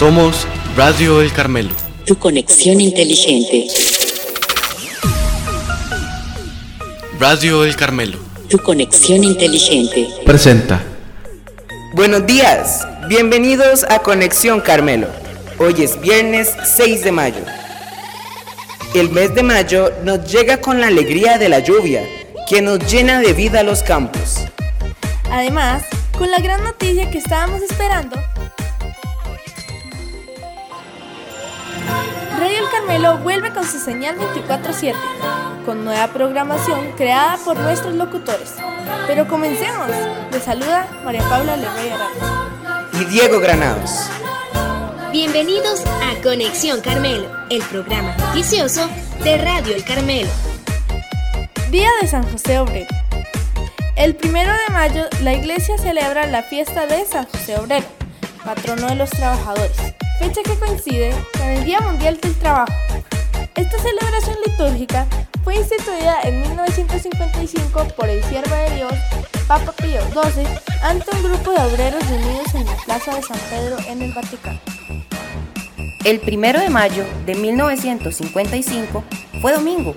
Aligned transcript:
Somos 0.00 0.46
Radio 0.78 1.20
El 1.20 1.30
Carmelo. 1.30 1.74
Tu 2.06 2.16
conexión 2.18 2.80
inteligente. 2.80 3.66
Radio 7.18 7.66
El 7.66 7.76
Carmelo. 7.76 8.18
Tu 8.48 8.56
conexión 8.56 9.22
inteligente. 9.24 10.08
Presenta. 10.24 10.80
Buenos 11.92 12.26
días, 12.26 12.88
bienvenidos 13.10 13.84
a 13.90 13.98
Conexión 13.98 14.62
Carmelo. 14.62 15.06
Hoy 15.58 15.74
es 15.82 16.00
viernes 16.00 16.50
6 16.64 17.04
de 17.04 17.12
mayo. 17.12 17.44
El 18.94 19.10
mes 19.10 19.34
de 19.34 19.42
mayo 19.42 19.92
nos 20.02 20.24
llega 20.32 20.62
con 20.62 20.80
la 20.80 20.86
alegría 20.86 21.36
de 21.36 21.50
la 21.50 21.58
lluvia, 21.58 22.08
que 22.48 22.62
nos 22.62 22.90
llena 22.90 23.20
de 23.20 23.34
vida 23.34 23.62
los 23.64 23.82
campos. 23.82 24.36
Además, 25.30 25.82
con 26.16 26.30
la 26.30 26.38
gran 26.38 26.64
noticia 26.64 27.10
que 27.10 27.18
estábamos 27.18 27.60
esperando, 27.60 28.16
Carmelo 32.90 33.18
vuelve 33.18 33.52
con 33.52 33.64
su 33.64 33.78
señal 33.78 34.16
24/7, 34.18 34.96
con 35.64 35.84
nueva 35.84 36.08
programación 36.08 36.90
creada 36.96 37.36
por 37.44 37.56
nuestros 37.56 37.94
locutores. 37.94 38.54
Pero 39.06 39.28
comencemos. 39.28 39.90
Les 40.32 40.42
saluda 40.42 40.88
María 41.04 41.22
Paula 41.28 41.56
Lerrey 41.56 41.88
Arana. 41.88 42.90
Y 42.94 43.04
Diego 43.04 43.38
Granados. 43.38 44.08
Bienvenidos 45.12 45.84
a 45.86 46.20
Conexión 46.20 46.80
Carmelo, 46.80 47.28
el 47.48 47.62
programa 47.62 48.16
noticioso 48.16 48.90
de 49.22 49.38
Radio 49.38 49.76
El 49.76 49.84
Carmelo. 49.84 50.30
Día 51.70 51.90
de 52.00 52.08
San 52.08 52.24
José 52.24 52.58
Obrero. 52.58 52.88
El 53.94 54.16
primero 54.16 54.52
de 54.52 54.72
mayo, 54.72 55.04
la 55.22 55.32
iglesia 55.34 55.78
celebra 55.78 56.26
la 56.26 56.42
fiesta 56.42 56.86
de 56.86 57.04
San 57.04 57.26
José 57.26 57.56
Obrero, 57.56 57.86
patrono 58.44 58.88
de 58.88 58.96
los 58.96 59.10
trabajadores, 59.10 59.76
fecha 60.20 60.42
que 60.42 60.54
coincide 60.58 61.14
con 61.32 61.48
el 61.48 61.64
Día 61.64 61.80
Mundial 61.80 62.20
del 62.20 62.34
Trabajo. 62.34 62.74
Esta 63.54 63.78
celebración 63.78 64.36
litúrgica 64.46 65.06
fue 65.42 65.56
instituida 65.56 66.20
en 66.24 66.42
1955 66.42 67.88
por 67.96 68.06
el 68.06 68.22
siervo 68.24 68.54
de 68.54 68.76
Dios, 68.76 68.92
Papa 69.48 69.72
Pío 69.72 70.02
XII, 70.12 70.44
ante 70.82 71.10
un 71.16 71.22
grupo 71.22 71.52
de 71.52 71.58
obreros 71.60 72.06
reunidos 72.06 72.54
en 72.54 72.66
la 72.66 72.76
Plaza 72.84 73.14
de 73.14 73.22
San 73.22 73.38
Pedro 73.48 73.78
en 73.88 74.02
el 74.02 74.12
Vaticano. 74.12 74.60
El 76.04 76.20
primero 76.20 76.60
de 76.60 76.68
mayo 76.68 77.04
de 77.24 77.34
1955 77.36 79.02
fue 79.40 79.54
domingo 79.54 79.96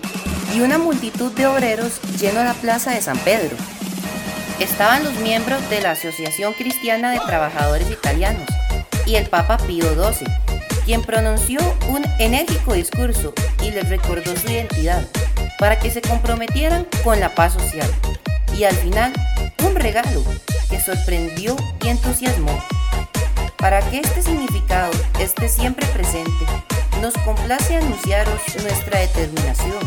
y 0.55 0.61
una 0.61 0.77
multitud 0.77 1.33
de 1.33 1.47
obreros 1.47 1.99
llenó 2.17 2.45
la 2.45 2.53
Plaza 2.53 2.91
de 2.91 3.01
San 3.01 3.17
Pedro. 3.19 3.57
Estaban 4.61 5.03
los 5.03 5.15
miembros 5.19 5.69
de 5.69 5.81
la 5.81 5.91
Asociación 5.91 6.53
Cristiana 6.53 7.11
de 7.11 7.19
Trabajadores 7.19 7.91
Italianos 7.91 8.52
y 9.05 9.15
el 9.15 9.27
Papa 9.27 9.57
Pío 9.57 9.85
XII, 9.93 10.27
quien 10.85 11.01
pronunció 11.01 11.59
un 11.89 12.03
enérgico 12.19 12.73
discurso 12.73 13.33
y 13.61 13.71
les 13.71 13.87
recordó 13.89 14.35
su 14.35 14.47
identidad 14.47 15.05
para 15.59 15.79
que 15.79 15.91
se 15.91 16.01
comprometieran 16.01 16.87
con 17.03 17.19
la 17.19 17.33
paz 17.35 17.53
social. 17.53 17.89
Y 18.57 18.65
al 18.65 18.75
final, 18.75 19.13
un 19.65 19.75
regalo 19.75 20.23
que 20.69 20.79
sorprendió 20.79 21.55
y 21.83 21.89
entusiasmó. 21.89 22.63
Para 23.57 23.81
que 23.89 23.99
este 23.99 24.21
significado 24.21 24.91
esté 25.19 25.47
siempre 25.47 25.85
presente, 25.87 26.45
nos 27.01 27.13
complace 27.19 27.77
anunciaros 27.77 28.41
nuestra 28.61 28.99
determinación 28.99 29.79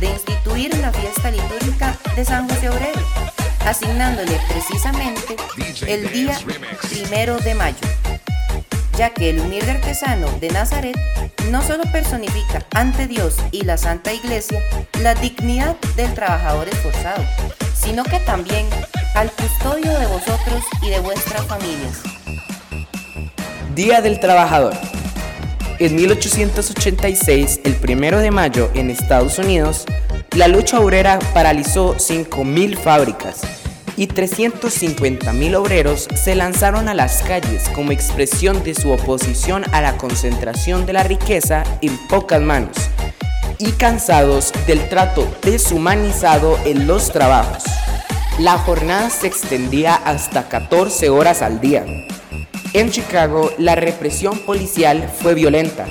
de 0.00 0.06
instituir 0.06 0.76
la 0.78 0.92
fiesta 0.92 1.30
litúrgica 1.30 1.96
de 2.16 2.24
San 2.24 2.48
José 2.48 2.70
Obrero, 2.70 3.00
asignándole 3.66 4.40
precisamente 4.48 5.36
el 5.86 6.10
día 6.10 6.38
primero 6.88 7.38
de 7.38 7.54
mayo, 7.54 7.76
ya 9.00 9.14
que 9.14 9.30
el 9.30 9.40
humilde 9.40 9.70
artesano 9.70 10.30
de 10.40 10.50
Nazaret 10.50 10.94
no 11.50 11.62
solo 11.62 11.84
personifica 11.90 12.66
ante 12.74 13.06
Dios 13.06 13.34
y 13.50 13.62
la 13.62 13.78
Santa 13.78 14.12
Iglesia 14.12 14.62
la 15.00 15.14
dignidad 15.14 15.74
del 15.96 16.12
trabajador 16.12 16.68
esforzado, 16.68 17.24
sino 17.74 18.04
que 18.04 18.18
también 18.18 18.66
al 19.14 19.30
custodio 19.32 19.98
de 19.98 20.04
vosotros 20.04 20.62
y 20.82 20.90
de 20.90 21.00
vuestras 21.00 21.46
familias. 21.46 22.02
Día 23.74 24.02
del 24.02 24.20
Trabajador. 24.20 24.74
En 25.78 25.96
1886, 25.96 27.60
el 27.64 27.76
primero 27.76 28.18
de 28.18 28.30
mayo, 28.30 28.70
en 28.74 28.90
Estados 28.90 29.38
Unidos, 29.38 29.86
la 30.36 30.46
lucha 30.46 30.78
obrera 30.78 31.18
paralizó 31.32 31.96
5.000 31.96 32.76
fábricas 32.76 33.59
y 34.00 34.08
350.000 34.08 35.54
obreros 35.56 36.08
se 36.14 36.34
lanzaron 36.34 36.88
a 36.88 36.94
las 36.94 37.22
calles 37.22 37.68
como 37.74 37.92
expresión 37.92 38.64
de 38.64 38.74
su 38.74 38.90
oposición 38.90 39.62
a 39.72 39.82
la 39.82 39.98
concentración 39.98 40.86
de 40.86 40.94
la 40.94 41.02
riqueza 41.02 41.64
en 41.82 41.98
pocas 42.08 42.40
manos 42.40 42.78
y 43.58 43.72
cansados 43.72 44.54
del 44.66 44.88
trato 44.88 45.28
deshumanizado 45.42 46.58
en 46.64 46.86
los 46.86 47.12
trabajos. 47.12 47.64
La 48.38 48.56
jornada 48.56 49.10
se 49.10 49.26
extendía 49.26 49.96
hasta 49.96 50.48
14 50.48 51.10
horas 51.10 51.42
al 51.42 51.60
día. 51.60 51.84
En 52.72 52.90
Chicago, 52.90 53.52
la 53.58 53.74
represión 53.74 54.38
policial 54.38 55.12
fue 55.20 55.34
violenta. 55.34 55.84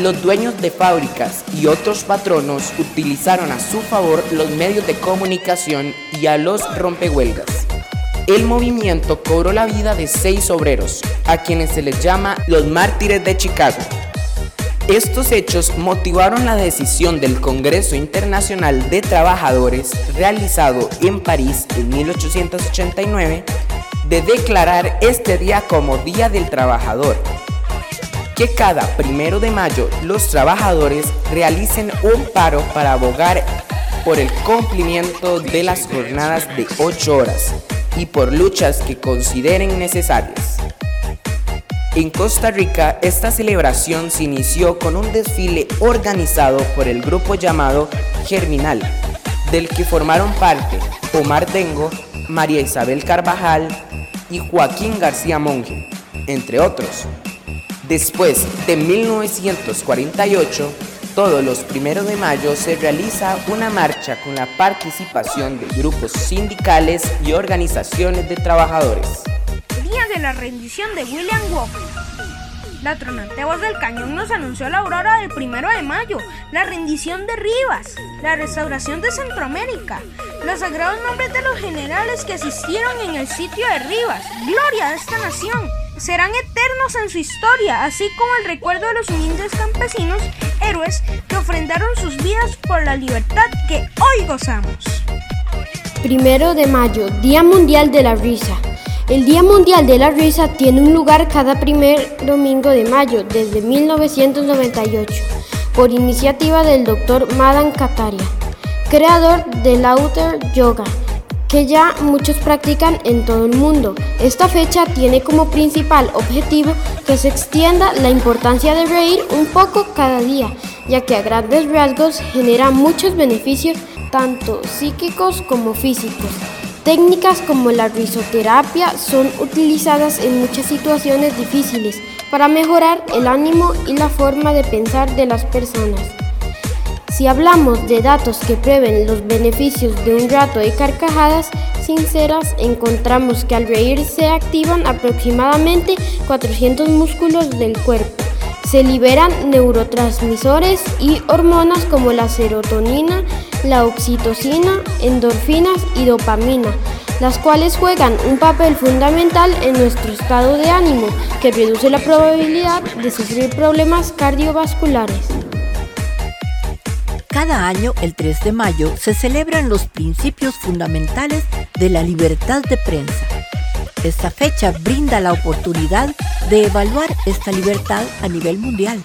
Los 0.00 0.22
dueños 0.22 0.60
de 0.62 0.70
fábricas 0.70 1.42
y 1.52 1.66
otros 1.66 2.04
patronos 2.04 2.72
utilizaron 2.78 3.50
a 3.50 3.58
su 3.58 3.80
favor 3.80 4.22
los 4.30 4.48
medios 4.50 4.86
de 4.86 4.94
comunicación 4.94 5.92
y 6.20 6.26
a 6.26 6.38
los 6.38 6.78
rompehuelgas. 6.78 7.66
El 8.28 8.44
movimiento 8.44 9.20
cobró 9.24 9.52
la 9.52 9.66
vida 9.66 9.96
de 9.96 10.06
seis 10.06 10.50
obreros, 10.50 11.00
a 11.26 11.38
quienes 11.38 11.70
se 11.70 11.82
les 11.82 12.00
llama 12.00 12.36
los 12.46 12.66
mártires 12.66 13.24
de 13.24 13.36
Chicago. 13.36 13.78
Estos 14.86 15.32
hechos 15.32 15.76
motivaron 15.76 16.46
la 16.46 16.54
decisión 16.54 17.20
del 17.20 17.40
Congreso 17.40 17.96
Internacional 17.96 18.90
de 18.90 19.00
Trabajadores, 19.00 19.90
realizado 20.14 20.88
en 21.02 21.20
París 21.20 21.66
en 21.76 21.88
1889, 21.88 23.44
de 24.08 24.22
declarar 24.22 24.96
este 25.02 25.38
día 25.38 25.64
como 25.68 25.98
Día 25.98 26.28
del 26.28 26.48
Trabajador. 26.48 27.16
Que 28.38 28.54
cada 28.54 28.86
primero 28.96 29.40
de 29.40 29.50
mayo 29.50 29.90
los 30.04 30.28
trabajadores 30.28 31.06
realicen 31.32 31.90
un 32.04 32.24
paro 32.32 32.62
para 32.72 32.92
abogar 32.92 33.44
por 34.04 34.20
el 34.20 34.30
cumplimiento 34.44 35.40
de 35.40 35.64
las 35.64 35.88
jornadas 35.88 36.46
de 36.56 36.64
8 36.78 37.16
horas 37.16 37.52
y 37.96 38.06
por 38.06 38.32
luchas 38.32 38.78
que 38.78 38.96
consideren 38.96 39.80
necesarias. 39.80 40.58
En 41.96 42.10
Costa 42.10 42.52
Rica, 42.52 43.00
esta 43.02 43.32
celebración 43.32 44.08
se 44.12 44.22
inició 44.22 44.78
con 44.78 44.94
un 44.94 45.12
desfile 45.12 45.66
organizado 45.80 46.58
por 46.76 46.86
el 46.86 47.02
grupo 47.02 47.34
llamado 47.34 47.88
Germinal, 48.24 48.80
del 49.50 49.68
que 49.68 49.84
formaron 49.84 50.32
parte 50.34 50.78
Omar 51.12 51.50
Dengo, 51.50 51.90
María 52.28 52.60
Isabel 52.60 53.02
Carvajal 53.02 53.66
y 54.30 54.38
Joaquín 54.38 55.00
García 55.00 55.40
Monge, 55.40 55.90
entre 56.28 56.60
otros. 56.60 57.08
Después 57.88 58.46
de 58.66 58.76
1948, 58.76 60.72
todos 61.14 61.42
los 61.42 61.60
primeros 61.60 62.06
de 62.06 62.16
mayo 62.16 62.54
se 62.54 62.76
realiza 62.76 63.38
una 63.48 63.70
marcha 63.70 64.20
con 64.20 64.34
la 64.34 64.46
participación 64.58 65.58
de 65.58 65.66
grupos 65.68 66.12
sindicales 66.12 67.10
y 67.24 67.32
organizaciones 67.32 68.28
de 68.28 68.36
trabajadores. 68.36 69.22
Día 69.82 70.06
de 70.14 70.20
la 70.20 70.34
rendición 70.34 70.94
de 70.94 71.04
William 71.04 71.40
Walker. 71.50 71.80
La 72.82 72.98
tronante 72.98 73.42
voz 73.46 73.60
del 73.62 73.78
cañón 73.78 74.14
nos 74.14 74.30
anunció 74.30 74.68
la 74.68 74.78
aurora 74.78 75.20
del 75.20 75.30
primero 75.30 75.70
de 75.70 75.82
mayo, 75.82 76.18
la 76.52 76.64
rendición 76.64 77.26
de 77.26 77.36
Rivas, 77.36 77.94
la 78.22 78.36
restauración 78.36 79.00
de 79.00 79.10
Centroamérica, 79.10 80.02
los 80.44 80.60
sagrados 80.60 81.00
nombres 81.06 81.32
de 81.32 81.40
los 81.40 81.58
generales 81.58 82.26
que 82.26 82.34
asistieron 82.34 83.00
en 83.00 83.14
el 83.14 83.26
sitio 83.26 83.66
de 83.66 83.78
Rivas, 83.78 84.22
gloria 84.46 84.90
de 84.90 84.96
esta 84.96 85.18
nación. 85.18 85.68
Serán 85.98 86.30
eternos 86.30 86.94
en 87.02 87.10
su 87.10 87.18
historia, 87.18 87.84
así 87.84 88.08
como 88.16 88.30
el 88.36 88.44
recuerdo 88.44 88.86
de 88.86 88.94
los 88.94 89.08
humildes 89.08 89.50
campesinos, 89.50 90.22
héroes 90.62 91.02
que 91.26 91.36
ofrendaron 91.36 91.88
sus 91.96 92.16
vidas 92.18 92.56
por 92.68 92.84
la 92.84 92.96
libertad 92.96 93.46
que 93.66 93.88
hoy 94.00 94.26
gozamos. 94.28 94.76
Primero 96.00 96.54
de 96.54 96.68
mayo, 96.68 97.08
Día 97.20 97.42
Mundial 97.42 97.90
de 97.90 98.04
la 98.04 98.14
Risa. 98.14 98.56
El 99.08 99.24
Día 99.24 99.42
Mundial 99.42 99.88
de 99.88 99.98
la 99.98 100.10
Risa 100.10 100.46
tiene 100.46 100.82
un 100.82 100.92
lugar 100.92 101.26
cada 101.26 101.58
primer 101.58 102.16
domingo 102.24 102.70
de 102.70 102.84
mayo 102.84 103.24
desde 103.24 103.60
1998 103.60 105.14
por 105.74 105.90
iniciativa 105.90 106.62
del 106.62 106.84
Dr. 106.84 107.34
Madan 107.34 107.72
Kataria, 107.72 108.24
creador 108.88 109.44
del 109.62 109.82
Laughter 109.82 110.38
Yoga, 110.54 110.84
que 111.48 111.66
ya 111.66 111.94
muchos 112.02 112.36
practican 112.36 112.98
en 113.04 113.24
todo 113.24 113.46
el 113.46 113.56
mundo. 113.56 113.94
Esta 114.20 114.48
fecha 114.48 114.84
tiene 114.86 115.22
como 115.22 115.50
principal 115.50 116.10
objetivo 116.14 116.74
que 117.06 117.16
se 117.16 117.28
extienda 117.28 117.92
la 117.94 118.10
importancia 118.10 118.74
de 118.74 118.86
reír 118.86 119.20
un 119.30 119.46
poco 119.46 119.86
cada 119.94 120.20
día, 120.20 120.54
ya 120.88 121.00
que 121.00 121.16
a 121.16 121.22
grandes 121.22 121.68
rasgos 121.70 122.20
genera 122.32 122.70
muchos 122.70 123.16
beneficios 123.16 123.78
tanto 124.10 124.60
psíquicos 124.64 125.42
como 125.42 125.74
físicos. 125.74 126.30
Técnicas 126.84 127.42
como 127.42 127.70
la 127.70 127.88
risoterapia 127.88 128.96
son 128.96 129.30
utilizadas 129.40 130.18
en 130.20 130.40
muchas 130.40 130.66
situaciones 130.66 131.36
difíciles 131.36 132.00
para 132.30 132.48
mejorar 132.48 133.04
el 133.14 133.26
ánimo 133.26 133.72
y 133.86 133.94
la 133.94 134.08
forma 134.08 134.52
de 134.52 134.64
pensar 134.64 135.14
de 135.16 135.26
las 135.26 135.44
personas. 135.46 136.27
Si 137.18 137.26
hablamos 137.26 137.88
de 137.88 138.00
datos 138.00 138.38
que 138.38 138.54
prueben 138.54 139.04
los 139.04 139.26
beneficios 139.26 139.92
de 140.04 140.14
un 140.14 140.30
rato 140.30 140.60
de 140.60 140.72
carcajadas 140.72 141.50
sinceras, 141.84 142.54
encontramos 142.58 143.44
que 143.44 143.56
al 143.56 143.66
reír 143.66 144.04
se 144.04 144.28
activan 144.28 144.86
aproximadamente 144.86 145.96
400 146.28 146.88
músculos 146.88 147.50
del 147.58 147.76
cuerpo. 147.80 148.22
Se 148.70 148.84
liberan 148.84 149.50
neurotransmisores 149.50 150.80
y 151.00 151.20
hormonas 151.26 151.84
como 151.86 152.12
la 152.12 152.28
serotonina, 152.28 153.24
la 153.64 153.84
oxitocina, 153.84 154.80
endorfinas 155.02 155.82
y 155.96 156.04
dopamina, 156.04 156.72
las 157.18 157.36
cuales 157.38 157.76
juegan 157.76 158.14
un 158.30 158.38
papel 158.38 158.76
fundamental 158.76 159.50
en 159.64 159.72
nuestro 159.72 160.12
estado 160.12 160.56
de 160.56 160.70
ánimo, 160.70 161.08
que 161.42 161.50
reduce 161.50 161.90
la 161.90 161.98
probabilidad 161.98 162.80
de 163.02 163.10
sufrir 163.10 163.50
problemas 163.56 164.12
cardiovasculares. 164.12 165.47
Cada 167.38 167.68
año, 167.68 167.92
el 168.02 168.16
3 168.16 168.42
de 168.42 168.50
mayo, 168.50 168.96
se 168.96 169.14
celebran 169.14 169.68
los 169.68 169.86
principios 169.86 170.56
fundamentales 170.56 171.44
de 171.78 171.88
la 171.88 172.02
libertad 172.02 172.64
de 172.68 172.76
prensa. 172.78 173.14
Esta 174.02 174.28
fecha 174.28 174.72
brinda 174.72 175.20
la 175.20 175.34
oportunidad 175.34 176.16
de 176.50 176.64
evaluar 176.64 177.08
esta 177.26 177.52
libertad 177.52 178.02
a 178.22 178.28
nivel 178.28 178.58
mundial, 178.58 179.00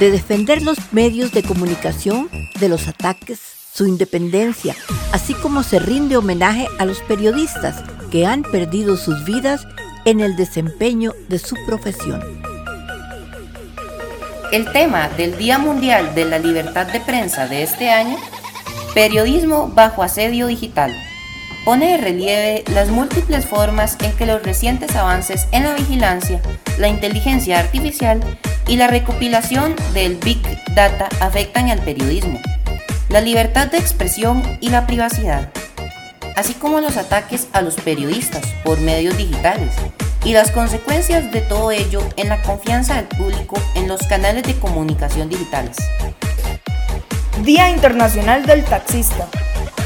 de 0.00 0.10
defender 0.10 0.62
los 0.62 0.78
medios 0.94 1.32
de 1.32 1.42
comunicación 1.42 2.30
de 2.58 2.70
los 2.70 2.88
ataques 2.88 3.38
su 3.70 3.86
independencia, 3.86 4.74
así 5.12 5.34
como 5.34 5.62
se 5.62 5.78
rinde 5.78 6.16
homenaje 6.16 6.68
a 6.78 6.86
los 6.86 7.00
periodistas 7.02 7.84
que 8.10 8.24
han 8.24 8.44
perdido 8.44 8.96
sus 8.96 9.26
vidas 9.26 9.66
en 10.06 10.20
el 10.20 10.36
desempeño 10.36 11.12
de 11.28 11.38
su 11.38 11.56
profesión. 11.66 12.51
El 14.52 14.70
tema 14.70 15.08
del 15.08 15.38
Día 15.38 15.56
Mundial 15.56 16.14
de 16.14 16.26
la 16.26 16.38
Libertad 16.38 16.86
de 16.86 17.00
Prensa 17.00 17.46
de 17.46 17.62
este 17.62 17.90
año, 17.90 18.18
Periodismo 18.92 19.68
bajo 19.68 20.02
asedio 20.02 20.46
digital, 20.46 20.94
pone 21.64 21.92
de 21.92 21.96
relieve 21.96 22.62
las 22.70 22.90
múltiples 22.90 23.46
formas 23.46 23.96
en 24.02 24.12
que 24.12 24.26
los 24.26 24.42
recientes 24.42 24.94
avances 24.94 25.48
en 25.52 25.64
la 25.64 25.72
vigilancia, 25.72 26.42
la 26.76 26.88
inteligencia 26.88 27.60
artificial 27.60 28.20
y 28.68 28.76
la 28.76 28.88
recopilación 28.88 29.74
del 29.94 30.16
Big 30.16 30.42
Data 30.74 31.08
afectan 31.20 31.70
al 31.70 31.80
periodismo 31.80 32.38
la 33.08 33.22
libertad 33.22 33.68
de 33.68 33.78
expresión 33.78 34.42
y 34.60 34.68
la 34.68 34.86
privacidad, 34.86 35.50
así 36.36 36.52
como 36.52 36.82
los 36.82 36.98
ataques 36.98 37.48
a 37.54 37.62
los 37.62 37.76
periodistas 37.76 38.44
por 38.64 38.78
medios 38.80 39.16
digitales 39.16 39.72
y 40.24 40.32
las 40.32 40.50
consecuencias 40.50 41.30
de 41.32 41.40
todo 41.40 41.70
ello 41.70 42.00
en 42.16 42.28
la 42.28 42.42
confianza 42.42 42.94
del 42.94 43.06
público 43.06 43.56
en 43.74 43.88
los 43.88 44.00
canales 44.06 44.44
de 44.44 44.58
comunicación 44.58 45.28
digitales. 45.28 45.76
Día 47.42 47.70
Internacional 47.70 48.46
del 48.46 48.64
Taxista. 48.64 49.28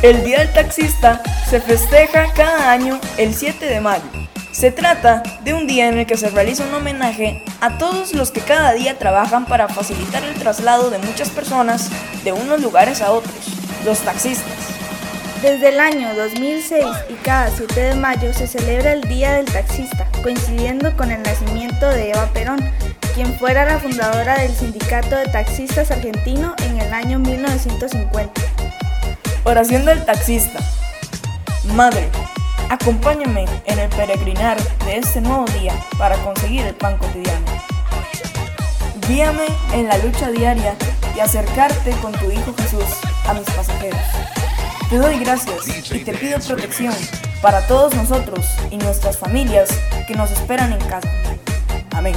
El 0.03 0.25
Día 0.25 0.41
del 0.41 0.53
Taxista 0.53 1.23
se 1.49 1.61
festeja 1.61 2.33
cada 2.35 2.71
año 2.71 3.01
el 3.17 3.35
7 3.35 3.65
de 3.65 3.81
mayo 3.81 4.27
se 4.57 4.71
trata 4.71 5.23
de 5.45 5.53
un 5.53 5.67
día 5.67 5.87
en 5.87 5.99
el 5.99 6.07
que 6.07 6.17
se 6.17 6.31
realiza 6.31 6.65
un 6.65 6.73
homenaje 6.73 7.45
a 7.61 7.77
todos 7.77 8.15
los 8.15 8.31
que 8.31 8.41
cada 8.41 8.73
día 8.73 8.99
trabajan 8.99 9.45
para 9.45 9.69
facilitar 9.69 10.25
el 10.25 10.33
traslado 10.33 10.89
de 10.89 10.97
muchas 10.97 11.29
personas 11.29 11.91
de 12.25 12.33
unos 12.33 12.63
lugares 12.63 13.03
a 13.03 13.13
otros, 13.13 13.35
los 13.85 13.99
taxistas. 13.99 14.66
Desde 15.43 15.69
el 15.69 15.81
año 15.81 16.15
2006 16.15 16.85
y 17.11 17.15
cada 17.23 17.51
7 17.51 17.81
de 17.81 17.95
mayo 17.95 18.33
se 18.33 18.47
celebra 18.47 18.93
el 18.93 19.03
Día 19.03 19.35
del 19.35 19.47
Taxista, 19.47 20.09
coincidiendo 20.23 20.97
con 20.97 21.11
el 21.11 21.23
nacimiento 21.23 21.89
de 21.89 22.11
Eva 22.11 22.27
Perón, 22.33 22.59
quien 23.15 23.39
fuera 23.39 23.65
la 23.65 23.79
fundadora 23.79 24.39
del 24.39 24.55
Sindicato 24.55 25.17
de 25.17 25.27
Taxistas 25.27 25.91
Argentino 25.91 26.55
en 26.65 26.81
el 26.81 26.93
año 26.93 27.19
1950. 27.19 28.33
Oración 29.45 29.85
del 29.85 30.05
taxista. 30.05 30.59
Madre, 31.75 32.11
Acompáñame 32.69 33.45
en 33.67 33.79
el 33.79 33.89
peregrinar 33.91 34.61
de 34.85 34.99
este 34.99 35.21
nuevo 35.21 35.45
día 35.61 35.73
para 35.99 36.17
conseguir 36.25 36.67
el 36.67 36.75
pan 36.75 36.99
cotidiano. 36.99 37.47
Guíame 39.07 39.47
en 39.73 39.87
la 39.87 39.97
lucha 39.99 40.33
diaria 40.33 40.75
y 41.15 41.21
acercarte 41.21 41.93
con 42.03 42.11
tu 42.13 42.29
Hijo 42.29 42.53
Jesús 42.59 42.85
a 43.25 43.35
mis 43.35 43.49
pasajeros. 43.51 44.01
Te 44.89 44.99
doy 44.99 45.19
gracias 45.19 45.67
y 45.93 46.05
te 46.05 46.13
pido 46.13 46.39
protección 46.39 46.95
para 47.43 47.67
todos 47.67 47.93
nosotros 47.97 48.47
y 48.71 48.77
nuestras 48.77 49.19
familias 49.19 49.69
que 50.07 50.15
nos 50.15 50.31
esperan 50.31 50.73
en 50.73 50.79
casa. 50.89 51.11
Amén. 51.91 52.15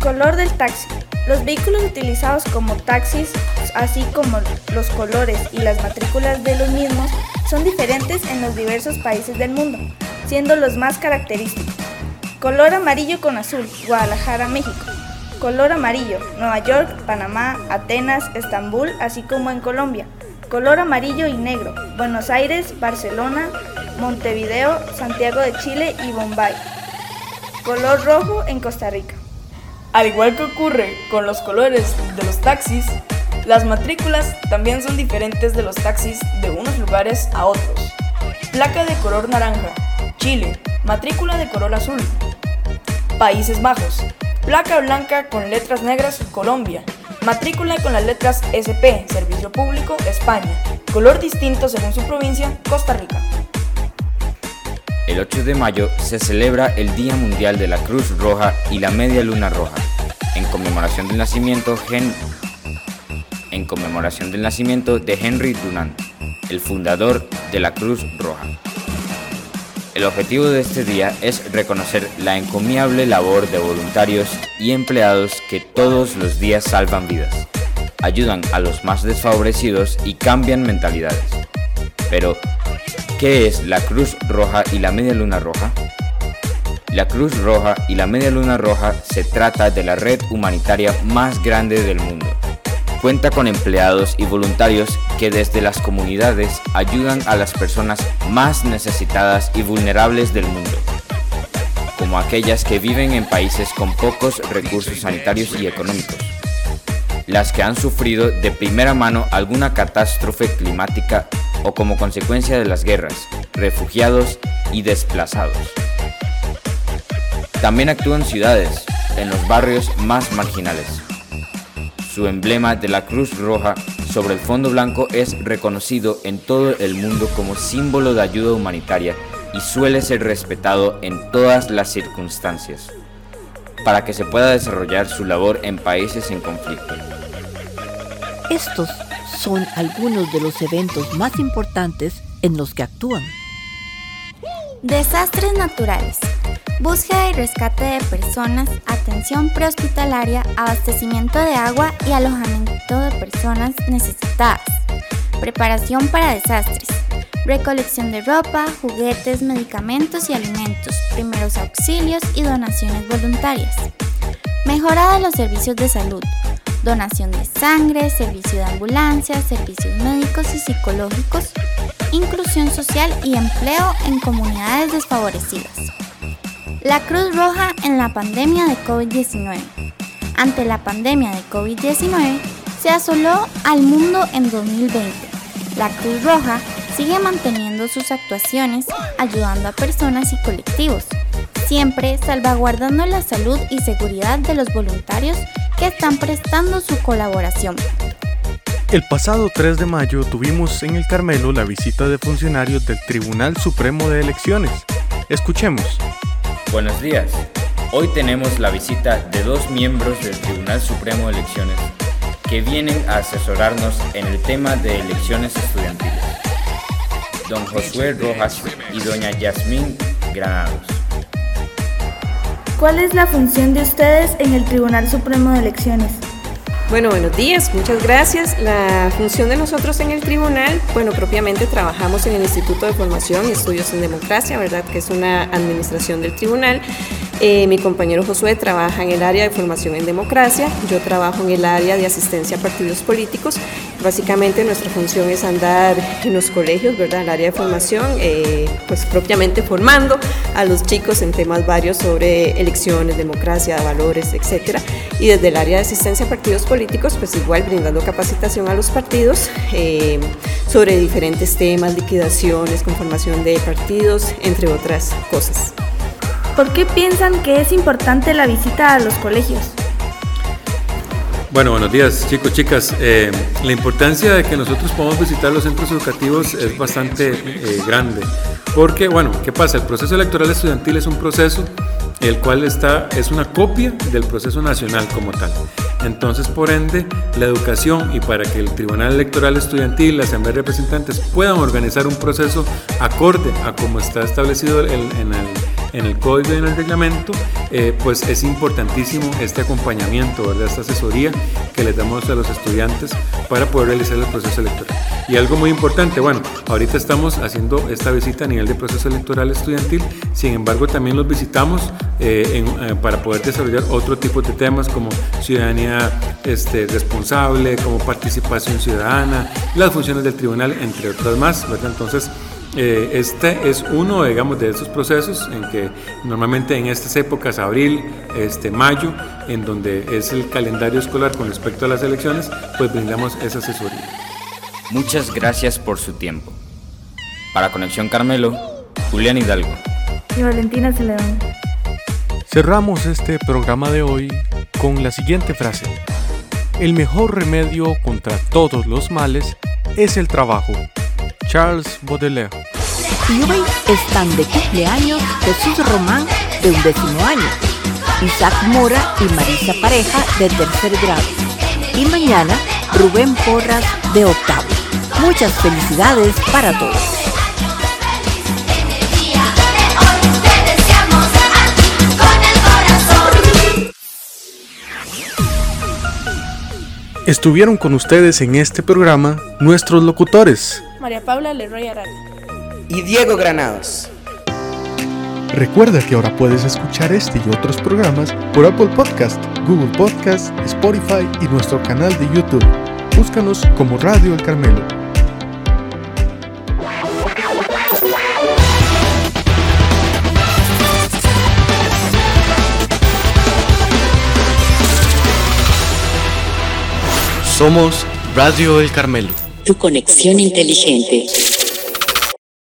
Color 0.00 0.36
del 0.36 0.50
taxi. 0.50 0.86
Los 1.26 1.42
vehículos 1.42 1.82
utilizados 1.82 2.44
como 2.52 2.76
taxis, 2.76 3.30
así 3.74 4.02
como 4.14 4.38
los 4.74 4.90
colores 4.90 5.38
y 5.52 5.60
las 5.60 5.82
matrículas 5.82 6.44
de 6.44 6.58
los 6.58 6.68
mismos, 6.68 7.10
son 7.48 7.64
diferentes 7.64 8.22
en 8.26 8.42
los 8.42 8.54
diversos 8.54 8.98
países 8.98 9.38
del 9.38 9.52
mundo, 9.52 9.78
siendo 10.26 10.56
los 10.56 10.76
más 10.76 10.98
característicos. 10.98 11.74
Color 12.38 12.74
amarillo 12.74 13.18
con 13.18 13.38
azul, 13.38 13.66
Guadalajara, 13.86 14.46
México. 14.48 14.84
Color 15.38 15.72
amarillo, 15.72 16.18
Nueva 16.36 16.58
York, 16.58 17.00
Panamá, 17.06 17.58
Atenas, 17.70 18.24
Estambul, 18.34 18.90
así 19.00 19.22
como 19.22 19.50
en 19.50 19.60
Colombia. 19.60 20.06
Color 20.50 20.80
amarillo 20.80 21.28
y 21.28 21.34
negro, 21.34 21.72
Buenos 21.96 22.28
Aires, 22.28 22.74
Barcelona, 22.80 23.50
Montevideo, 24.00 24.80
Santiago 24.96 25.38
de 25.38 25.52
Chile 25.62 25.94
y 26.04 26.10
Bombay. 26.10 26.52
Color 27.64 28.04
rojo 28.04 28.44
en 28.48 28.58
Costa 28.58 28.90
Rica. 28.90 29.14
Al 29.92 30.08
igual 30.08 30.36
que 30.36 30.42
ocurre 30.42 30.92
con 31.08 31.24
los 31.24 31.40
colores 31.42 31.94
de 32.16 32.24
los 32.24 32.40
taxis, 32.40 32.84
las 33.46 33.64
matrículas 33.64 34.34
también 34.50 34.82
son 34.82 34.96
diferentes 34.96 35.54
de 35.54 35.62
los 35.62 35.76
taxis 35.76 36.18
de 36.42 36.50
unos 36.50 36.76
lugares 36.80 37.28
a 37.32 37.46
otros. 37.46 37.92
Placa 38.50 38.84
de 38.84 38.94
color 39.04 39.28
naranja, 39.28 39.72
Chile, 40.16 40.58
matrícula 40.84 41.38
de 41.38 41.48
color 41.48 41.72
azul. 41.76 42.00
Países 43.20 43.62
Bajos, 43.62 44.04
placa 44.44 44.80
blanca 44.80 45.28
con 45.28 45.48
letras 45.48 45.84
negras, 45.84 46.18
Colombia. 46.32 46.82
Matrícula 47.24 47.76
con 47.82 47.92
las 47.92 48.04
letras 48.04 48.40
SP, 48.56 49.04
Servicio 49.06 49.52
Público, 49.52 49.94
España. 50.08 50.62
Color 50.90 51.20
distinto 51.20 51.68
según 51.68 51.92
su 51.92 52.02
provincia, 52.04 52.58
Costa 52.68 52.94
Rica. 52.94 53.22
El 55.06 55.20
8 55.20 55.44
de 55.44 55.54
mayo 55.54 55.90
se 55.98 56.18
celebra 56.18 56.74
el 56.76 56.96
Día 56.96 57.14
Mundial 57.14 57.58
de 57.58 57.68
la 57.68 57.76
Cruz 57.78 58.16
Roja 58.16 58.54
y 58.70 58.78
la 58.78 58.90
Media 58.90 59.22
Luna 59.22 59.50
Roja, 59.50 59.74
en 60.34 60.46
conmemoración 60.46 61.08
del 61.08 61.18
nacimiento, 61.18 61.76
de 64.98 65.18
Henry 65.20 65.52
Dunant, 65.52 66.00
el 66.48 66.60
fundador 66.60 67.28
de 67.52 67.60
la 67.60 67.74
Cruz 67.74 68.02
Roja. 68.18 68.46
El 69.94 70.04
objetivo 70.04 70.46
de 70.46 70.60
este 70.60 70.84
día 70.84 71.14
es 71.20 71.52
reconocer 71.52 72.08
la 72.18 72.38
encomiable 72.38 73.06
labor 73.06 73.48
de 73.48 73.58
voluntarios 73.58 74.28
y 74.58 74.72
empleados 74.72 75.32
que 75.48 75.60
todos 75.60 76.16
los 76.16 76.38
días 76.38 76.64
salvan 76.64 77.08
vidas, 77.08 77.48
ayudan 78.02 78.40
a 78.52 78.60
los 78.60 78.84
más 78.84 79.02
desfavorecidos 79.02 79.98
y 80.04 80.14
cambian 80.14 80.62
mentalidades. 80.62 81.24
Pero, 82.08 82.36
¿Qué 83.20 83.46
es 83.46 83.66
la 83.66 83.82
Cruz 83.82 84.16
Roja 84.30 84.64
y 84.72 84.78
la 84.78 84.92
Media 84.92 85.12
Luna 85.12 85.40
Roja? 85.40 85.70
La 86.90 87.06
Cruz 87.06 87.36
Roja 87.36 87.74
y 87.86 87.94
la 87.94 88.06
Media 88.06 88.30
Luna 88.30 88.56
Roja 88.56 88.94
se 88.94 89.24
trata 89.24 89.68
de 89.68 89.84
la 89.84 89.94
red 89.94 90.22
humanitaria 90.30 90.94
más 91.04 91.42
grande 91.42 91.82
del 91.82 92.00
mundo. 92.00 92.24
Cuenta 93.00 93.30
con 93.30 93.46
empleados 93.46 94.14
y 94.18 94.26
voluntarios 94.26 94.98
que 95.18 95.30
desde 95.30 95.62
las 95.62 95.80
comunidades 95.80 96.60
ayudan 96.74 97.22
a 97.26 97.34
las 97.34 97.52
personas 97.52 98.06
más 98.28 98.64
necesitadas 98.64 99.50
y 99.54 99.62
vulnerables 99.62 100.34
del 100.34 100.44
mundo, 100.44 100.70
como 101.98 102.18
aquellas 102.18 102.62
que 102.62 102.78
viven 102.78 103.12
en 103.12 103.24
países 103.24 103.70
con 103.70 103.96
pocos 103.96 104.42
recursos 104.50 105.00
sanitarios 105.00 105.58
y 105.58 105.66
económicos, 105.66 106.16
las 107.26 107.52
que 107.52 107.62
han 107.62 107.74
sufrido 107.74 108.30
de 108.30 108.50
primera 108.50 108.92
mano 108.92 109.24
alguna 109.30 109.72
catástrofe 109.72 110.54
climática 110.56 111.26
o 111.64 111.72
como 111.72 111.96
consecuencia 111.96 112.58
de 112.58 112.66
las 112.66 112.84
guerras, 112.84 113.14
refugiados 113.54 114.38
y 114.72 114.82
desplazados. 114.82 115.56
También 117.62 117.88
actúan 117.88 118.26
ciudades, 118.26 118.84
en 119.16 119.30
los 119.30 119.48
barrios 119.48 119.90
más 119.98 120.32
marginales. 120.32 121.09
Su 122.12 122.26
emblema 122.26 122.74
de 122.74 122.88
la 122.88 123.06
Cruz 123.06 123.38
Roja 123.38 123.76
sobre 124.12 124.34
el 124.34 124.40
fondo 124.40 124.70
blanco 124.70 125.06
es 125.12 125.38
reconocido 125.44 126.18
en 126.24 126.38
todo 126.38 126.76
el 126.78 126.96
mundo 126.96 127.28
como 127.36 127.54
símbolo 127.54 128.14
de 128.14 128.22
ayuda 128.22 128.52
humanitaria 128.52 129.14
y 129.54 129.60
suele 129.60 130.02
ser 130.02 130.24
respetado 130.24 130.98
en 131.02 131.30
todas 131.30 131.70
las 131.70 131.88
circunstancias, 131.92 132.88
para 133.84 134.04
que 134.04 134.12
se 134.12 134.24
pueda 134.24 134.50
desarrollar 134.50 135.08
su 135.08 135.24
labor 135.24 135.60
en 135.62 135.78
países 135.78 136.32
en 136.32 136.40
conflicto. 136.40 136.94
Estos 138.50 138.88
son 139.38 139.64
algunos 139.76 140.32
de 140.32 140.40
los 140.40 140.60
eventos 140.62 141.14
más 141.14 141.38
importantes 141.38 142.22
en 142.42 142.56
los 142.56 142.74
que 142.74 142.82
actúan. 142.82 143.22
Desastres 144.82 145.52
naturales. 145.52 146.18
Búsqueda 146.80 147.28
y 147.28 147.34
rescate 147.34 147.84
de 147.84 148.00
personas, 148.04 148.70
atención 148.86 149.50
prehospitalaria, 149.50 150.42
abastecimiento 150.56 151.38
de 151.38 151.54
agua 151.54 151.92
y 152.06 152.12
alojamiento 152.12 152.98
de 152.98 153.10
personas 153.20 153.72
necesitadas. 153.86 154.62
Preparación 155.40 156.08
para 156.08 156.32
desastres. 156.32 156.88
Recolección 157.44 158.10
de 158.12 158.22
ropa, 158.22 158.64
juguetes, 158.80 159.42
medicamentos 159.42 160.30
y 160.30 160.32
alimentos, 160.32 160.96
primeros 161.12 161.58
auxilios 161.58 162.22
y 162.34 162.44
donaciones 162.44 163.06
voluntarias. 163.08 163.76
Mejora 164.64 165.16
de 165.16 165.20
los 165.20 165.34
servicios 165.34 165.76
de 165.76 165.88
salud. 165.88 166.22
Donación 166.82 167.30
de 167.30 167.44
sangre, 167.44 168.08
servicio 168.08 168.58
de 168.58 168.64
ambulancia, 168.64 169.42
servicios 169.42 169.94
médicos 170.02 170.46
y 170.54 170.58
psicológicos, 170.58 171.50
inclusión 172.10 172.70
social 172.70 173.12
y 173.22 173.36
empleo 173.36 173.94
en 174.06 174.18
comunidades 174.20 174.92
desfavorecidas. 174.92 175.90
La 176.82 177.00
Cruz 177.00 177.36
Roja 177.36 177.74
en 177.84 177.98
la 177.98 178.14
pandemia 178.14 178.64
de 178.64 178.74
COVID-19. 178.86 179.58
Ante 180.38 180.64
la 180.64 180.82
pandemia 180.82 181.30
de 181.30 181.42
COVID-19, 181.50 182.38
se 182.80 182.88
asoló 182.88 183.46
al 183.64 183.82
mundo 183.82 184.24
en 184.32 184.50
2020. 184.50 185.12
La 185.76 185.90
Cruz 185.90 186.24
Roja 186.24 186.58
sigue 186.96 187.18
manteniendo 187.18 187.86
sus 187.86 188.10
actuaciones 188.10 188.86
ayudando 189.18 189.68
a 189.68 189.72
personas 189.72 190.32
y 190.32 190.42
colectivos, 190.42 191.04
siempre 191.66 192.16
salvaguardando 192.16 193.04
la 193.04 193.20
salud 193.20 193.58
y 193.68 193.78
seguridad 193.80 194.38
de 194.38 194.54
los 194.54 194.72
voluntarios 194.72 195.36
que 195.78 195.88
están 195.88 196.16
prestando 196.16 196.80
su 196.80 196.98
colaboración. 197.02 197.76
El 198.90 199.06
pasado 199.06 199.50
3 199.54 199.76
de 199.76 199.86
mayo 199.86 200.24
tuvimos 200.24 200.82
en 200.82 200.96
el 200.96 201.06
Carmelo 201.06 201.52
la 201.52 201.64
visita 201.64 202.08
de 202.08 202.16
funcionarios 202.16 202.86
del 202.86 202.98
Tribunal 203.06 203.58
Supremo 203.58 204.08
de 204.08 204.20
Elecciones. 204.20 204.72
Escuchemos. 205.28 205.98
Buenos 206.72 207.02
días. 207.02 207.32
Hoy 207.90 208.06
tenemos 208.14 208.60
la 208.60 208.70
visita 208.70 209.18
de 209.32 209.42
dos 209.42 209.68
miembros 209.70 210.22
del 210.22 210.38
Tribunal 210.38 210.80
Supremo 210.80 211.26
de 211.26 211.32
Elecciones 211.32 211.76
que 212.48 212.60
vienen 212.60 212.96
a 213.08 213.16
asesorarnos 213.16 213.98
en 214.14 214.28
el 214.28 214.40
tema 214.42 214.76
de 214.76 215.00
elecciones 215.00 215.56
estudiantiles. 215.56 216.14
Don 217.48 217.66
Josué 217.66 218.12
Rojas 218.12 218.62
y 218.92 219.00
doña 219.00 219.32
Yasmín 219.32 219.98
Granados. 220.32 220.86
¿Cuál 222.78 223.00
es 223.00 223.14
la 223.14 223.26
función 223.26 223.74
de 223.74 223.82
ustedes 223.82 224.36
en 224.38 224.54
el 224.54 224.64
Tribunal 224.64 225.08
Supremo 225.10 225.50
de 225.50 225.58
Elecciones? 225.58 226.29
Bueno, 226.90 227.10
buenos 227.10 227.36
días, 227.36 227.72
muchas 227.72 228.02
gracias. 228.02 228.58
La 228.58 229.12
función 229.16 229.48
de 229.48 229.56
nosotros 229.56 230.00
en 230.00 230.10
el 230.10 230.20
tribunal, 230.20 230.82
bueno, 230.92 231.12
propiamente 231.12 231.68
trabajamos 231.68 232.26
en 232.26 232.34
el 232.34 232.42
Instituto 232.42 232.84
de 232.84 232.92
Formación 232.92 233.48
y 233.48 233.52
Estudios 233.52 233.92
en 233.92 234.00
Democracia, 234.00 234.58
¿verdad? 234.58 234.82
Que 234.82 234.98
es 234.98 235.08
una 235.08 235.44
administración 235.44 236.20
del 236.20 236.34
tribunal. 236.34 236.82
Eh, 237.42 237.66
mi 237.68 237.78
compañero 237.78 238.22
Josué 238.22 238.54
trabaja 238.54 239.02
en 239.02 239.12
el 239.12 239.22
área 239.22 239.44
de 239.44 239.50
formación 239.50 239.94
en 239.94 240.04
democracia, 240.04 240.68
yo 240.90 240.98
trabajo 240.98 241.42
en 241.42 241.50
el 241.50 241.64
área 241.64 241.96
de 241.96 242.04
asistencia 242.04 242.58
a 242.58 242.60
partidos 242.60 242.98
políticos. 242.98 243.56
Básicamente 244.04 244.62
nuestra 244.62 244.90
función 244.90 245.30
es 245.30 245.42
andar 245.42 245.96
en 246.22 246.34
los 246.34 246.50
colegios, 246.50 246.98
¿verdad? 246.98 247.22
El 247.22 247.30
área 247.30 247.46
de 247.50 247.56
formación, 247.56 248.04
eh, 248.18 248.68
pues 248.86 249.06
propiamente 249.06 249.62
formando 249.62 250.18
a 250.54 250.66
los 250.66 250.82
chicos 250.82 251.22
en 251.22 251.32
temas 251.32 251.66
varios 251.66 251.96
sobre 251.96 252.60
elecciones, 252.60 253.16
democracia, 253.16 253.80
valores, 253.82 254.34
etcétera. 254.34 254.82
Y 255.18 255.28
desde 255.28 255.48
el 255.48 255.56
área 255.56 255.76
de 255.76 255.82
asistencia 255.82 256.26
a 256.26 256.28
partidos 256.28 256.66
políticos, 256.66 257.16
pues 257.18 257.34
igual 257.36 257.62
brindando 257.62 258.02
capacitación 258.02 258.68
a 258.68 258.74
los 258.74 258.90
partidos 258.90 259.48
eh, 259.72 260.20
sobre 260.68 260.98
diferentes 260.98 261.56
temas, 261.56 261.94
liquidaciones, 261.94 262.82
conformación 262.82 263.44
de 263.44 263.58
partidos, 263.60 264.34
entre 264.42 264.68
otras 264.68 265.14
cosas. 265.30 265.72
¿Por 266.56 266.72
qué 266.72 266.84
piensan 266.84 267.42
que 267.42 267.60
es 267.60 267.72
importante 267.72 268.34
la 268.34 268.46
visita 268.46 268.94
a 268.94 268.98
los 268.98 269.14
colegios? 269.14 269.60
Bueno, 271.52 271.72
buenos 271.72 271.90
días 271.90 272.26
chicos, 272.28 272.52
chicas. 272.52 272.94
Eh, 273.00 273.30
la 273.64 273.72
importancia 273.72 274.34
de 274.34 274.44
que 274.44 274.56
nosotros 274.56 274.90
podamos 274.92 275.18
visitar 275.18 275.52
los 275.52 275.64
centros 275.64 275.90
educativos 275.90 276.54
es 276.54 276.76
bastante 276.76 277.30
eh, 277.30 277.82
grande. 277.86 278.20
Porque, 278.74 279.08
bueno, 279.08 279.32
¿qué 279.44 279.52
pasa? 279.52 279.78
El 279.78 279.84
proceso 279.84 280.14
electoral 280.14 280.50
estudiantil 280.50 280.96
es 280.96 281.06
un 281.06 281.16
proceso 281.16 281.64
el 282.20 282.38
cual 282.38 282.64
está, 282.64 283.08
es 283.16 283.30
una 283.30 283.50
copia 283.50 283.92
del 284.12 284.24
proceso 284.24 284.60
nacional 284.60 285.08
como 285.14 285.32
tal. 285.32 285.50
Entonces, 286.04 286.46
por 286.48 286.70
ende, 286.70 287.06
la 287.38 287.46
educación 287.46 288.14
y 288.14 288.20
para 288.20 288.44
que 288.44 288.58
el 288.58 288.72
Tribunal 288.74 289.14
Electoral 289.14 289.56
Estudiantil, 289.56 290.18
la 290.18 290.24
Asamblea 290.24 290.52
de 290.52 290.58
Representantes 290.58 291.18
puedan 291.18 291.58
organizar 291.58 292.06
un 292.06 292.14
proceso 292.14 292.64
acorde 293.00 293.52
a 293.64 293.74
como 293.74 293.98
está 293.98 294.22
establecido 294.22 294.84
en 294.86 295.32
el 295.32 295.79
en 295.92 296.06
el 296.06 296.18
código 296.18 296.54
y 296.54 296.58
en 296.58 296.64
el 296.64 296.76
reglamento, 296.76 297.32
eh, 297.70 297.96
pues 298.02 298.22
es 298.28 298.42
importantísimo 298.42 299.30
este 299.40 299.62
acompañamiento, 299.62 300.48
¿verdad? 300.48 300.66
esta 300.66 300.80
asesoría 300.82 301.32
que 301.74 301.84
les 301.84 301.96
damos 301.96 302.28
a 302.28 302.34
los 302.34 302.48
estudiantes 302.48 303.10
para 303.48 303.66
poder 303.66 303.88
realizar 303.88 304.18
el 304.18 304.24
proceso 304.26 304.60
electoral. 304.60 304.96
Y 305.28 305.36
algo 305.36 305.56
muy 305.56 305.70
importante, 305.70 306.20
bueno, 306.20 306.40
ahorita 306.66 306.96
estamos 306.96 307.38
haciendo 307.38 307.88
esta 307.88 308.10
visita 308.10 308.44
a 308.44 308.48
nivel 308.48 308.66
de 308.66 308.74
proceso 308.74 309.08
electoral 309.08 309.50
estudiantil, 309.50 310.02
sin 310.32 310.54
embargo 310.54 310.86
también 310.86 311.16
los 311.16 311.26
visitamos 311.28 311.92
eh, 312.18 312.64
eh, 312.80 312.94
para 313.00 313.22
poder 313.22 313.42
desarrollar 313.42 313.84
otro 313.90 314.18
tipo 314.18 314.42
de 314.42 314.52
temas 314.52 314.88
como 314.88 315.08
ciudadanía 315.40 316.10
este, 316.44 316.86
responsable, 316.86 317.76
como 317.76 317.98
participación 317.98 318.80
ciudadana, 318.80 319.50
las 319.76 319.92
funciones 319.92 320.24
del 320.24 320.34
tribunal, 320.34 320.72
entre 320.80 321.10
otras 321.10 321.36
más, 321.38 321.68
¿verdad? 321.70 321.92
Entonces, 321.92 322.30
eh, 322.76 323.10
este 323.14 323.68
es 323.68 323.82
uno, 323.90 324.24
digamos, 324.24 324.60
de 324.60 324.70
esos 324.70 324.88
procesos 324.88 325.48
en 325.52 325.68
que 325.70 325.90
normalmente 326.24 326.76
en 326.76 326.86
estas 326.86 327.16
épocas, 327.16 327.58
abril, 327.58 328.00
este, 328.36 328.70
mayo, 328.70 329.12
en 329.48 329.64
donde 329.64 330.16
es 330.16 330.32
el 330.32 330.48
calendario 330.48 331.00
escolar 331.00 331.36
con 331.36 331.48
respecto 331.48 331.86
a 331.86 331.88
las 331.88 332.02
elecciones, 332.02 332.48
pues 332.78 332.92
brindamos 332.92 333.36
esa 333.42 333.58
asesoría. 333.58 334.08
Muchas 334.90 335.32
gracias 335.32 335.78
por 335.78 335.98
su 335.98 336.12
tiempo. 336.12 336.52
Para 337.52 337.72
Conexión 337.72 338.08
Carmelo, 338.08 338.56
Julián 339.10 339.38
Hidalgo. 339.38 339.74
Y 340.36 340.42
Valentina 340.42 340.92
Celedón. 340.92 341.38
Cerramos 342.46 343.06
este 343.06 343.38
programa 343.38 343.90
de 343.90 344.02
hoy 344.02 344.28
con 344.80 345.02
la 345.02 345.10
siguiente 345.10 345.54
frase. 345.54 345.86
El 346.78 346.94
mejor 346.94 347.36
remedio 347.36 347.94
contra 348.02 348.36
todos 348.50 348.86
los 348.86 349.10
males 349.10 349.56
es 349.96 350.16
el 350.16 350.28
trabajo. 350.28 350.72
Charles 351.50 351.98
Baudelaire. 352.02 352.48
Y 353.28 353.42
hoy 353.42 353.64
están 353.88 354.36
de 354.36 354.44
cumpleaños 354.44 355.20
Jesús 355.40 355.84
Román, 355.84 356.24
de 356.62 356.70
un 356.70 356.80
décimo 356.84 357.26
año, 357.26 357.42
Isaac 358.22 358.54
Mora 358.68 359.16
y 359.20 359.24
Marisa 359.34 359.72
Pareja, 359.82 360.24
de 360.38 360.48
tercer 360.48 360.92
grado. 361.02 361.22
Y 361.96 362.04
mañana, 362.04 362.54
Rubén 362.96 363.34
Porras, 363.44 363.84
de 364.14 364.26
octavo. 364.26 364.62
Muchas 365.20 365.52
felicidades 365.54 366.36
para 366.52 366.78
todos. 366.78 366.96
Estuvieron 377.26 377.76
con 377.76 377.94
ustedes 377.94 378.40
en 378.40 378.54
este 378.54 378.84
programa 378.84 379.36
nuestros 379.58 380.04
locutores 380.04 380.84
María 381.00 381.24
Paula 381.24 381.54
Leroy 381.54 381.88
Arana 381.88 382.12
y 382.88 383.00
Diego 383.00 383.36
Granados. 383.36 384.10
Recuerda 385.54 385.98
que 386.06 386.14
ahora 386.14 386.36
puedes 386.36 386.62
escuchar 386.64 387.10
este 387.12 387.38
y 387.38 387.48
otros 387.48 387.78
programas 387.80 388.32
por 388.52 388.66
Apple 388.66 388.88
Podcast, 388.94 389.42
Google 389.66 389.90
Podcast, 389.96 390.56
Spotify 390.60 391.26
y 391.40 391.48
nuestro 391.48 391.82
canal 391.82 392.12
de 392.18 392.26
YouTube. 392.34 392.64
Búscanos 393.16 393.66
como 393.78 393.96
Radio 393.96 394.34
El 394.34 394.42
Carmelo. 394.42 394.86
Somos 407.44 408.06
Radio 408.36 408.80
El 408.80 408.92
Carmelo. 408.92 409.49
Tu 409.64 409.76
conexión 409.76 410.40
inteligente. 410.40 411.26